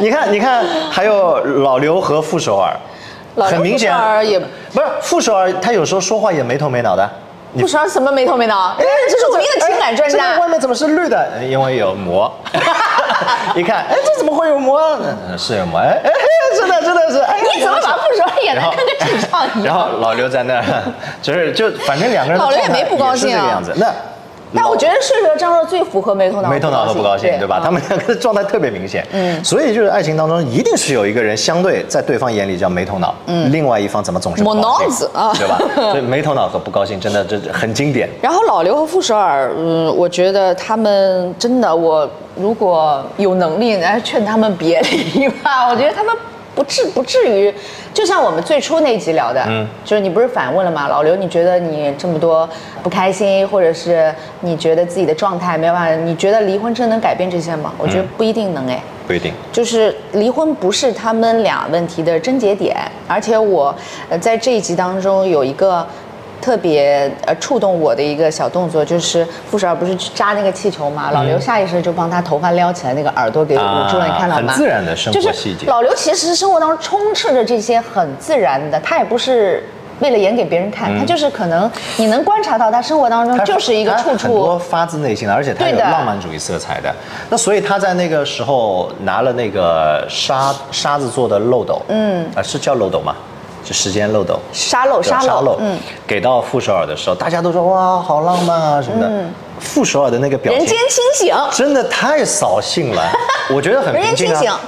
[0.00, 2.76] 你你看你看，还有老刘和傅首尔，
[3.36, 7.08] 很明显傅首尔也不是傅首尔，他有时候说话也没头没脑的。
[7.56, 10.38] 你不说什么没头没脑，哎，这是我们的情感专这个家。
[10.38, 11.26] 外面怎么是绿的？
[11.42, 12.30] 因为有膜。
[13.56, 14.78] 一看，哎，这怎么会有膜？
[15.00, 15.78] 嗯是有膜。
[15.78, 16.12] 哎哎，
[16.54, 17.18] 真的真的是。
[17.20, 19.74] 哎，你怎么把傅首尔演的跟个智障一然？
[19.74, 20.64] 后老刘在那儿，
[21.22, 23.72] 就是就反正两个人老刘也没不高兴啊是这个样子。
[23.76, 23.86] 那
[24.56, 27.60] 但我觉得睡睡和张若最符合没头脑，没头脑都不高兴，对吧？
[27.60, 35.58] 嗯他们两个的状态特别明显，嗯，所以就是爱情当中一定是有一个人相对在对方眼里叫没头脑，嗯，另外一方怎么总是不没高兴脑子啊对吧？
[35.92, 38.08] 所以没头脑和不高兴真的这很经典。
[38.22, 45.68] 然后老刘和傅首尔，嗯，我觉得他们真的，我如果有能力，来劝他们别离吧。
[45.68, 46.14] 我觉得他们
[46.56, 47.54] 不至不至于，
[47.92, 50.88] 就像我们最初那集聊的，嗯，就是你不是反问了吗？
[50.88, 52.48] 老刘，你觉得你这么多
[52.82, 57.72] 不开心，或者是你觉得自己的状态没有办法，你觉得离婚真能改变这些吗？
[57.76, 58.82] 我觉得不一定能哎。
[59.06, 63.72] 不一定，就是离婚不是他们俩问题的症结点，而且我
[64.08, 65.86] 呃在这一集当中有一个
[66.46, 74.52] 特别呃触动我的一个小动作，就是傅首尔不是去扎那个气球嘛，老刘下意识就帮他头发撩起来，那个耳朵给捂住了，啊你看到吗？
[74.52, 79.68] 很自然的生活就是细节老刘其实生活当中充斥着这些很自然的，他也不是。
[79.98, 86.94] 为了演给别人看，他就是可能你能观察到他生活当中就是一个处处很多处发自内心的，而且他有浪漫主义色彩的。
[87.30, 93.16] 那所以他在那个时候拿了那个沙沙子做的漏斗，嗯，啊是叫漏斗吗？
[93.66, 94.38] 是时间漏斗。
[94.52, 99.10] 沙漏沙漏沙漏，嗯，给到傅首尔的时候，大家都说哇，好浪漫啊什么的。
[99.58, 100.58] 傅首尔的那个表情。
[100.58, 101.34] 人间清醒。
[101.52, 103.02] 真的太扫兴了，
[103.54, 104.50] 我觉得很人间清醒。
[104.50, 104.60] 啊。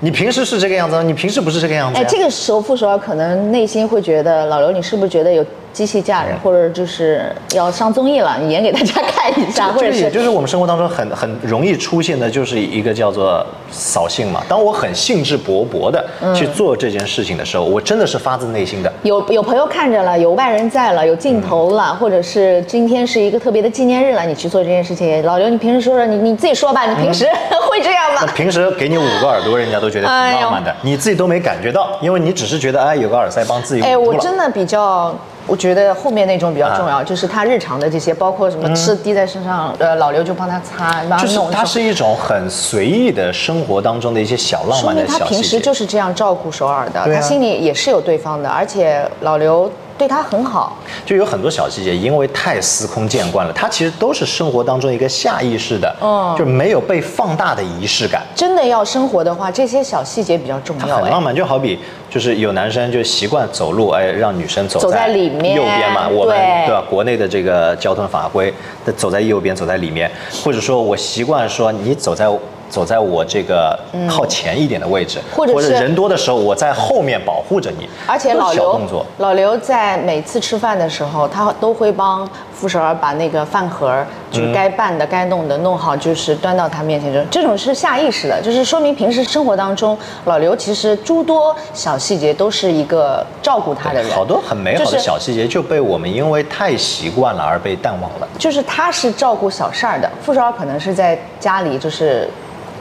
[0.00, 5.42] 你平时是这个样子吗，你平时不是这个样子哎，这个时候傅首尔可能内心会觉得，老刘，你是不是觉得有
[5.74, 8.38] 机器嫁人，或者就是要上综艺了？
[8.40, 14.40] 你演给大家 看一下，或这者是也就是我们生活当中很很容易出现的，就是一个叫做扫兴嘛。
[14.48, 18.92] 当我很兴致勃勃的嗯去做这件事情的时候，我真的是发自内心的。
[19.02, 25.20] 有有朋友看着了，有外人在了，有镜头了，或者是今天是一个特别的纪念日了，你去做这件事情。
[25.24, 27.26] 老刘，你平时说说，你你自己说吧，你平时
[27.68, 28.24] 会这样吗？
[28.34, 33.96] 平时给你五个耳朵，人家都觉得挺浪漫的，你自己都没感觉到，因为你只是觉得哎有个耳塞帮自己哎。
[33.96, 35.14] 我真的比较，
[35.46, 37.04] 我觉得后面那种比较重要，啊。
[37.04, 45.42] 就是他日常的这些，包括什么吃滴在身上，呃，老刘就帮他擦，帮就是他是一种很随意的生活当中的一些小浪漫的明他平。
[45.42, 47.06] 时就是这样照顾首尔的，啊。
[47.12, 50.76] 他心里也是有对方的，而且老刘对他很好。
[51.04, 58.22] 就有很多小细节，因为太司空见惯了，它其实都是生活当中一个下意识的，嗯就没有被放大的仪式感。
[58.34, 60.96] 真的要生活的话，这些小细节比较重要。
[60.98, 61.78] 哎很浪，漫，就好比
[62.10, 66.82] 就是有男生就习惯走路，哎，让女生走走在里面右边嘛，我们对对吧？
[66.88, 68.52] 国内的这个交通法规，
[68.96, 70.10] 走在右边，走在里面，
[70.44, 72.28] 或者说我习惯说你走在。
[72.74, 73.78] 走在我这个
[74.10, 77.88] 靠前一点的位置，嗯或者是人多的时候，我在后面保护着你。
[78.04, 87.14] 而且老刘动作，老刘在每次吃饭的时候，他都会帮傅首尔把那个饭盒就是该拌的、该弄的弄好，就是端到他面前。
[87.14, 94.10] 就这种是下意识的，就是说明平时生活当中，老刘其实诸多小细节都是一个照顾他的人。
[94.10, 98.26] 好多很美好的小细节就被我们因为太习惯了而被淡忘了。
[98.36, 102.28] 就是他是照顾小事儿的，傅首尔可能是在家里就是。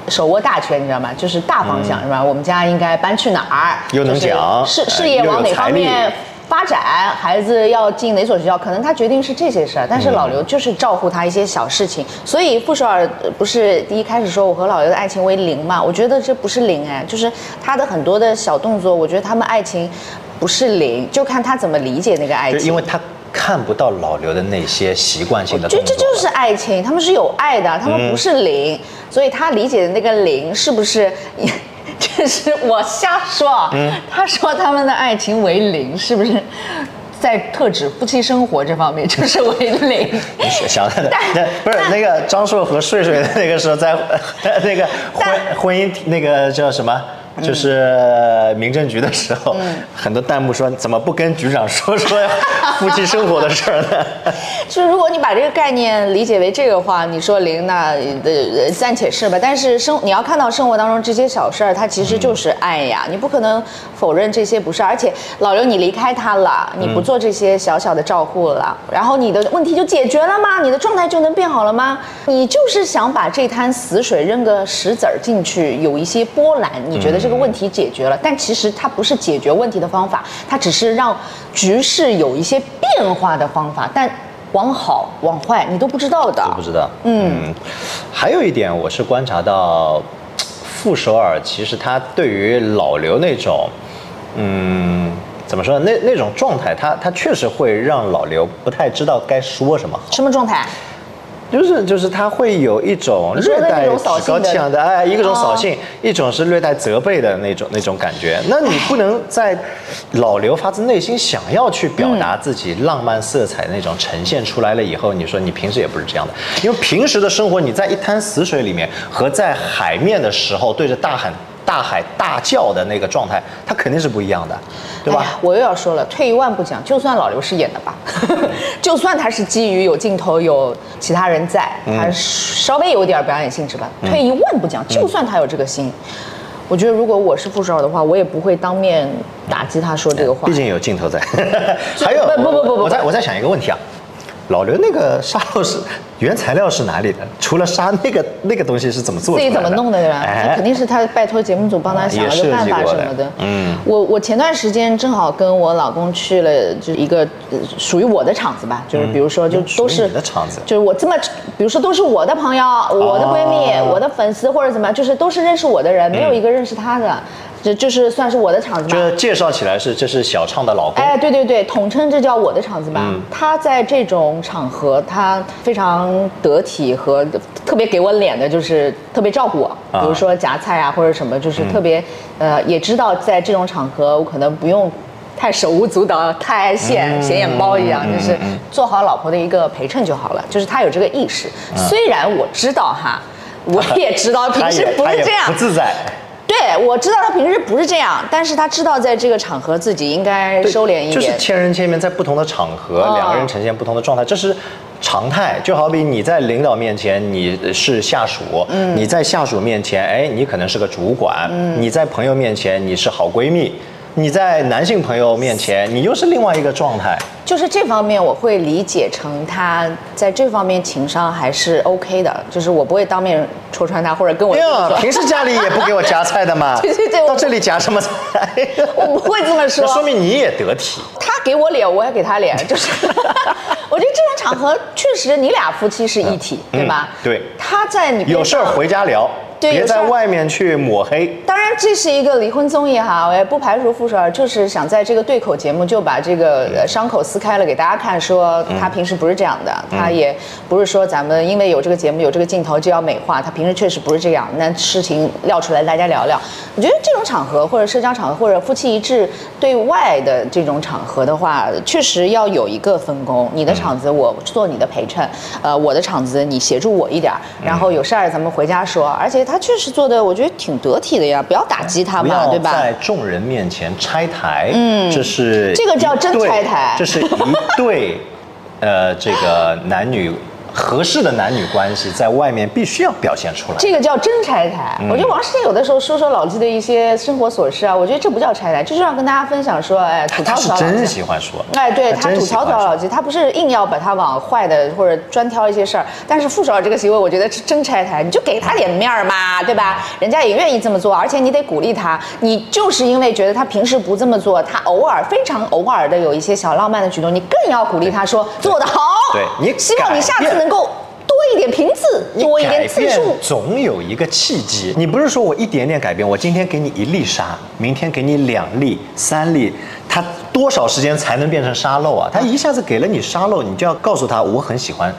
[0.07, 1.09] 手握大权，你知道吗？
[1.17, 2.23] 就是大方向，是吧？
[2.23, 3.77] 我们家应该搬去哪儿？
[3.91, 6.11] 又能就是讲事事业往哪方面
[6.47, 6.79] 发展，
[7.19, 9.87] 孩子要进哪所学校，可能他决定是这些事儿。
[9.89, 15.81] 但是老刘就是照顾他一些小事情，所以傅首尔呃不是第一开始说我和老刘的爱情为零嘛？
[15.81, 17.31] 我觉得这不是零哎，就是
[17.63, 19.89] 他的很多的小动作，我觉得他们爱情
[20.39, 22.67] 不是零，就看他怎么理解那个爱情。
[22.67, 22.99] 因为他
[23.33, 31.11] 看不到老刘的那些习惯性的就动作了，这就是爱情，他们是有爱的，他们不是零，所以他理解的那个零是不是？
[31.99, 33.71] 这是我瞎说啊。
[34.09, 36.41] 他说他们的爱情为零，是不是？
[37.19, 40.21] 在特指夫妻生活这方面 就是为零。
[40.37, 43.95] 你想的，那不是那个张硕和睡睡的那个时候在
[44.41, 45.25] 在 那个婚
[45.57, 47.01] 婚姻那个叫什么？
[47.41, 49.55] 就是民政局的时候，
[49.95, 52.29] 很多弹幕说怎么不跟局长说说呀
[52.77, 54.05] 夫妻生活的事儿呢？
[54.69, 57.93] 就是如果你把这个概念理解为这个话，你说零那
[58.23, 59.37] 呃暂且是吧。
[59.41, 63.61] 但是生你要看到生活当中这些小事儿，它其实就是爱呀，你不可能
[63.95, 64.83] 否认这些不是。
[64.83, 70.61] 而且老刘，你离开他了，你不做这些小小的照顾了，然后你的问题就解决了吗？
[70.61, 71.99] 你的状态就能变好了吗？
[72.25, 78.19] 你就是想把这滩死水扔个石子儿进去，有一些波澜，你觉得这个问题解决了？
[78.21, 81.15] 但其实它不是解决问题的方法，它只是让
[81.53, 83.89] 局势有一些变化的方法。
[83.93, 84.09] 但
[84.51, 86.43] 往好往坏你都不知道的。
[86.53, 86.89] 不知道。
[87.05, 87.53] 嗯，
[88.11, 90.03] 还有一点，我是观察到，
[90.37, 93.69] 傅首尔其实他对于老刘那种，
[94.35, 95.11] 嗯，
[95.47, 95.85] 怎么说呢？
[95.85, 100.03] 那那种状态，他他确实会让老刘不太知道该说什么好。
[100.11, 100.67] 什么状态？
[101.53, 103.87] 就是就是他会有一种略带
[104.25, 108.39] 高气扬的，哎，一个种扫哦兴，一种是略带责备的那种那种感觉。
[108.49, 109.55] 那你不能在
[110.13, 121.31] 老刘发自内心想要去表达自己浪漫色彩的那种呈现出来了以后，你说你平时也不是这样的，因为平时的生活你在一滩死水里面和在海面的时候对着大喊。
[121.65, 124.57] 大喊大叫的那个状态，他肯定是不一样的，
[125.03, 125.21] 对吧？
[125.23, 127.95] 哎我又要说了，退一万步讲，就算老刘是演的吧，
[128.81, 133.89] 就算他是基于有镜头、有其他人在，嗯他稍微有点表演性质吧。
[134.01, 135.91] 退一万步讲，就算他有这个心，
[136.67, 139.09] 我觉得如果我是傅首尔的话，我也不会当面
[139.49, 140.47] 打击他说这个话。
[140.47, 141.19] 毕竟有镜头在。
[141.99, 143.77] 还有，不不不不不我在我在想一个问题啊，
[144.53, 145.79] 老刘那个沙漏是
[146.19, 147.17] 原材料是哪里的？
[147.39, 149.41] 除了沙那个那个东西是怎么做的？
[149.41, 150.19] 自己怎么弄的对吧？
[150.19, 153.27] 哎这肯定是他拜托节目组帮他想了个办法什么的。
[153.39, 161.15] 嗯，我我前段时间正好跟我老公去了，就是一个呃属于我的场子吧，就是比如说就嗯都是你的场子就是我这么，
[161.57, 167.17] 比如说都是我的朋友、我的闺蜜、哦我的粉丝或者怎么样，就是都是认识我的人，没有一个认识他的，
[167.63, 168.89] 这就是算是我的场子吧。
[168.89, 173.01] 就是介绍起来是这是小畅的老公，哎，对对对，统称这叫我的场子吧。
[173.05, 177.25] 嗯他在这种场合，他非常得体和
[177.65, 179.67] 特别给我脸的，就是特别照顾我。
[179.91, 181.99] 啊比如说夹菜啊或者什么，就是特别、
[182.39, 184.91] 嗯呃，也知道在这种场合，我可能不用。
[185.35, 188.37] 太手舞足蹈，太爱显显眼包一嗯样，就是
[188.71, 190.45] 做好老婆的一个陪衬就好了。
[190.47, 193.19] 就是他有这个意识，虽然我知道哈，
[193.65, 195.91] 我 也知道平时不是这样不，自在。
[196.59, 201.11] 对我知道他平时不是这样，但是他知道在这个场合自己应该收敛一点。
[201.11, 204.55] 就是千人千面，在不同的场合，哦两个人呈现不同的状态，这是
[205.01, 205.59] 常态。
[205.63, 211.49] 就好比你在领导面前你是下属，嗯你在下属面前，哎，你可能是个主管；
[211.79, 213.73] 你在朋友面前你是好闺蜜，
[214.15, 217.17] 你在男性朋友面前你又是另外一个状态。
[217.43, 219.85] 就是这方面，我会理解成他
[220.15, 224.55] 在这方面情商还是 OK 的，就是我不会当面戳穿他，或者跟我
[225.01, 228.09] 平时家里也不给我夹菜的嘛， 对对对到 这里夹什么菜？
[228.95, 229.93] 我不会这么说那。
[229.93, 231.01] 说明你也得体。
[231.19, 232.89] 他给我脸，我也给他脸，就是
[233.89, 237.09] 我觉得这种场合确实你俩夫妻是一体，对吧？
[237.11, 241.27] 嗯对他在你有事儿回家聊，别在外面去抹黑。
[241.45, 250.35] 当然，这是一个离婚综艺哈，我也不排除傅首尔就是想在这个对口节目就把这个呃伤口撕开了给大家看，说他平时不是这样的，他也
[250.67, 254.47] 不是说咱们因为有这个节目有这个镜头就要美化，他平时确实不是这样。
[254.57, 256.39] 那事情撂出来大家聊聊，
[256.75, 265.27] 我觉得这种场合或者社交场合或者夫妻一致对外的这种场合的话，确实要有一个分工，你的场子我做你的陪衬，
[265.61, 272.71] 呃，我的场子你协助我一点儿，然后有事儿咱们回家说，而且他确实做的我觉得挺得体的呀，不要打击他嘛，对吧？
[272.71, 277.29] 在众人面前拆台，嗯，这是这个叫真拆台这是一
[277.75, 278.19] 对，
[278.79, 280.31] 呃，这个男女
[280.73, 283.77] 合适的男女关系，在外面必须要表现出来。
[283.77, 284.97] 这个叫真拆台。
[284.99, 291.05] 嗯我觉得王世坚有的时候说说老纪的一些生活琐事啊，我觉得这不叫拆台，这就是要跟大家分享说，哎，吐槽吐槽老真纪。
[291.05, 300.03] 喜欢说，哎，对他吐槽吐槽老纪，他不是硬要把他往坏的或者专挑一些事儿，但是傅首尔这个行为，我觉得是真拆台，你就给他点面儿嘛，对吧？
[300.19, 309.01] 人家也愿意这么做，而且你得鼓励他，你就是因为觉得他平时不这么做，他偶尔非常偶尔的有一些小浪漫的举动，你更要鼓励他说做得好，
[309.33, 310.89] 对你希望你下次能够
[311.27, 313.35] 多一点频次，多一点变次数。
[313.41, 314.93] 总有一个契机。
[314.97, 319.73] 你不是说我一点点改变，我今天给你一粒沙，明天给你两粒、三粒，
[320.07, 322.29] 它多少时间才能变成沙漏啊？
[322.31, 325.13] 它一下子给了你沙漏，你就要告诉他，我很喜欢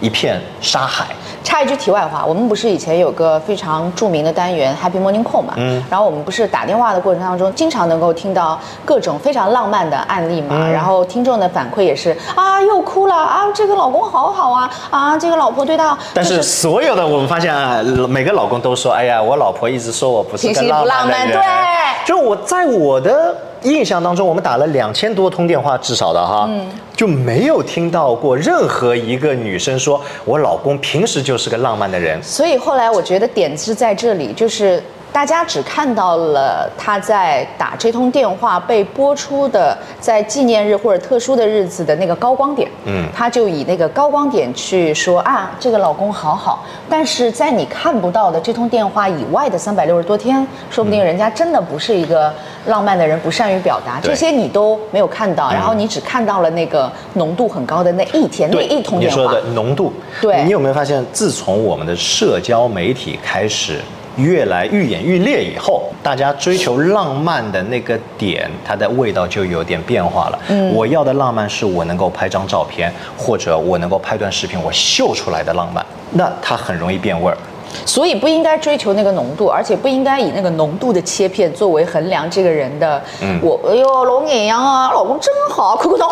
[0.00, 1.06] 一片沙海。
[1.42, 21.38] 插一句题外话，我们不是以前有个非常著名的单元 Happy Morning Call 嘛，嗯，然后我们不是打电话的过程当中，经常能够听到各种非常浪漫的案例嘛，然后听众的反馈也是啊，又哭了啊，这个老公好好啊，啊，这个老婆对他，但就是所有的我们发现啊，每个老公都说，哎呀，我老婆一直说我不是个平时不浪漫的人。
[21.38, 32.22] 浪漫对就我在我的印象当中，我们打了两千多通电话，至少的哈，嗯就没有听到过任何一个女生说我老公平时就是个浪漫的人。
[32.22, 34.80] 所以后来我觉得点是在这里，就是
[35.14, 46.66] 大家只看到了他在打这通电话被播出的，在纪念日或者特殊的日子的那个高光点，嗯，他就以那个高光点去说啊，这个老公好好。
[46.90, 52.34] 但是在你看不到的这通电话以外的三百六十多天，说不定人家真的不是一个
[52.66, 59.40] 浪漫的人，不善于表达，这些你都没有看到，然后你只看到了那个浓度很高的那一天那一通电话你说的。
[59.52, 63.80] 浓度，对你有没有发现，自从我们的社交媒体开始
[64.16, 70.38] 越来愈演愈烈以后，大家追求浪漫的那个点，它的味道就有点变化了。
[70.48, 77.36] 嗯，我要的浪漫是我能够拍张照片，或者我能够拍段视频，我秀出来的浪漫，那它很容易变味儿。
[77.84, 83.02] 所以不应该追求那个浓度，而且不应该以那个浓度的切片作为衡量这个人的。
[83.42, 86.08] 我哎呦，龙眼羊啊，老公真好，看看侬。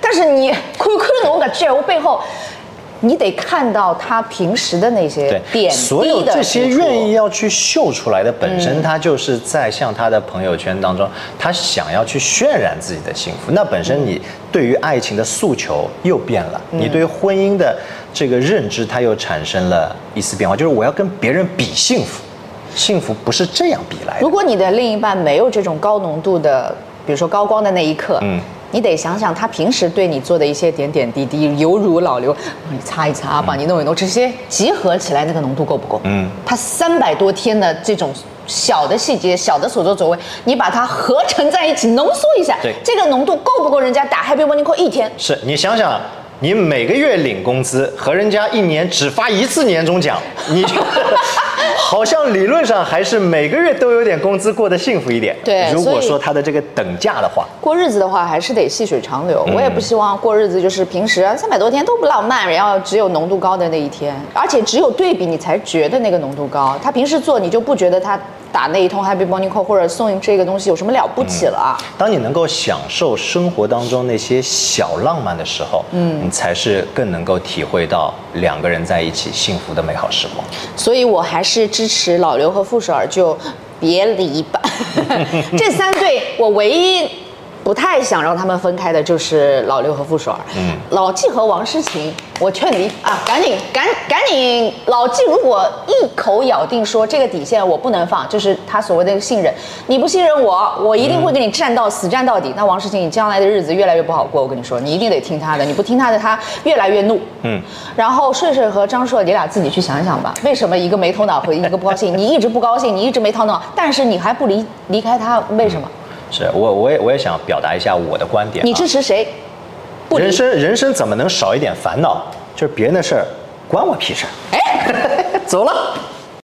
[0.00, 2.20] 但是你看看侬个这我背后，
[3.04, 13.52] 你得看到他平时的那些点的所有这些愿意要去秀出来的，本身他就是在向他的朋友圈当中，他想要去渲染自己的幸福。
[13.52, 17.76] 那本身你对于爱情的诉求又变了，你对于婚姻的
[18.12, 22.22] 这个认知，它又产生了一丝变化，就是我要跟别人比幸福，
[22.74, 24.30] 幸福不是这样比来的如。
[24.30, 26.74] 果你的另一半没有这种高浓度的，
[27.04, 28.40] 比如说高光的那一刻，嗯嗯。
[28.74, 36.00] 你得想想他平时对你做的一些点点滴滴，犹如老刘，帮你擦一擦，帮你弄一弄，这些集合起来那个浓度够不够？
[36.02, 38.12] 嗯嗯，他三百多天的这种
[38.48, 45.08] 小的细节、小的所作所为，你把它合成在一起，浓缩一下，对这个浓度够不够人家打 Happy Morning Call 一天？
[45.16, 46.00] 是你想想，
[46.40, 50.18] 你每个月领工资和人家一年只发一次年终奖，
[50.48, 50.74] 你就
[51.76, 55.36] 好像理论上还是每个月都有点工资，过得幸福一点。
[55.44, 59.44] 对如果说他的这个等价的话，过日子的话，还是得细水长流。
[59.48, 66.76] 嗯我也不希望过日子就是平时三百多天都不浪漫，然后只有浓度高的那一天，而且只有对比你才觉得那个浓度高。
[66.82, 68.18] 他平时做你就不觉得他
[68.54, 71.76] 打那一通 Happy Morning Call 或者送这个东西有什么了不起了啊？
[71.98, 80.46] 当你能够享受生活当中那些小浪漫的时候，嗯，你才是更能够体会到两个人在一起幸福的美好时光。
[80.76, 83.36] 所以我还是支持老刘和傅首尔就
[83.80, 84.62] 别离吧。
[85.58, 87.10] 这三对我唯一
[87.64, 90.38] 不太想让他们分开的就是老刘和傅首尔。
[90.54, 99.52] 嗯，老纪和王诗晴，我劝你啊，赶紧赶赶紧，老纪如果一口咬定说这个底线我不能放，就是他所谓的信任，
[99.86, 102.52] 你不信任我，我一定会跟你战到、死战到底。
[102.54, 107.18] 那王诗晴，你将来的日子越来越不好过，我跟你说，你一定得听他的，你不听他的，他越来越怒。
[107.44, 107.62] 嗯，
[107.96, 112.14] 然后顺顺和张硕，你俩自己去想想吧，为什么一个没头脑和一个不高兴？
[112.14, 115.88] 你一直不高兴，你一直没头脑，但是你还不离离开他，为什么？
[116.34, 118.66] 是我我也我也想表达一下我的观点、啊。
[118.66, 119.28] 你支持谁？
[120.08, 122.26] 不人生人生怎么能少一点烦恼？
[122.56, 123.24] 就是别人的事儿，
[123.68, 124.30] 关我屁事儿。
[124.50, 124.60] 哎。
[125.46, 125.94] 走了。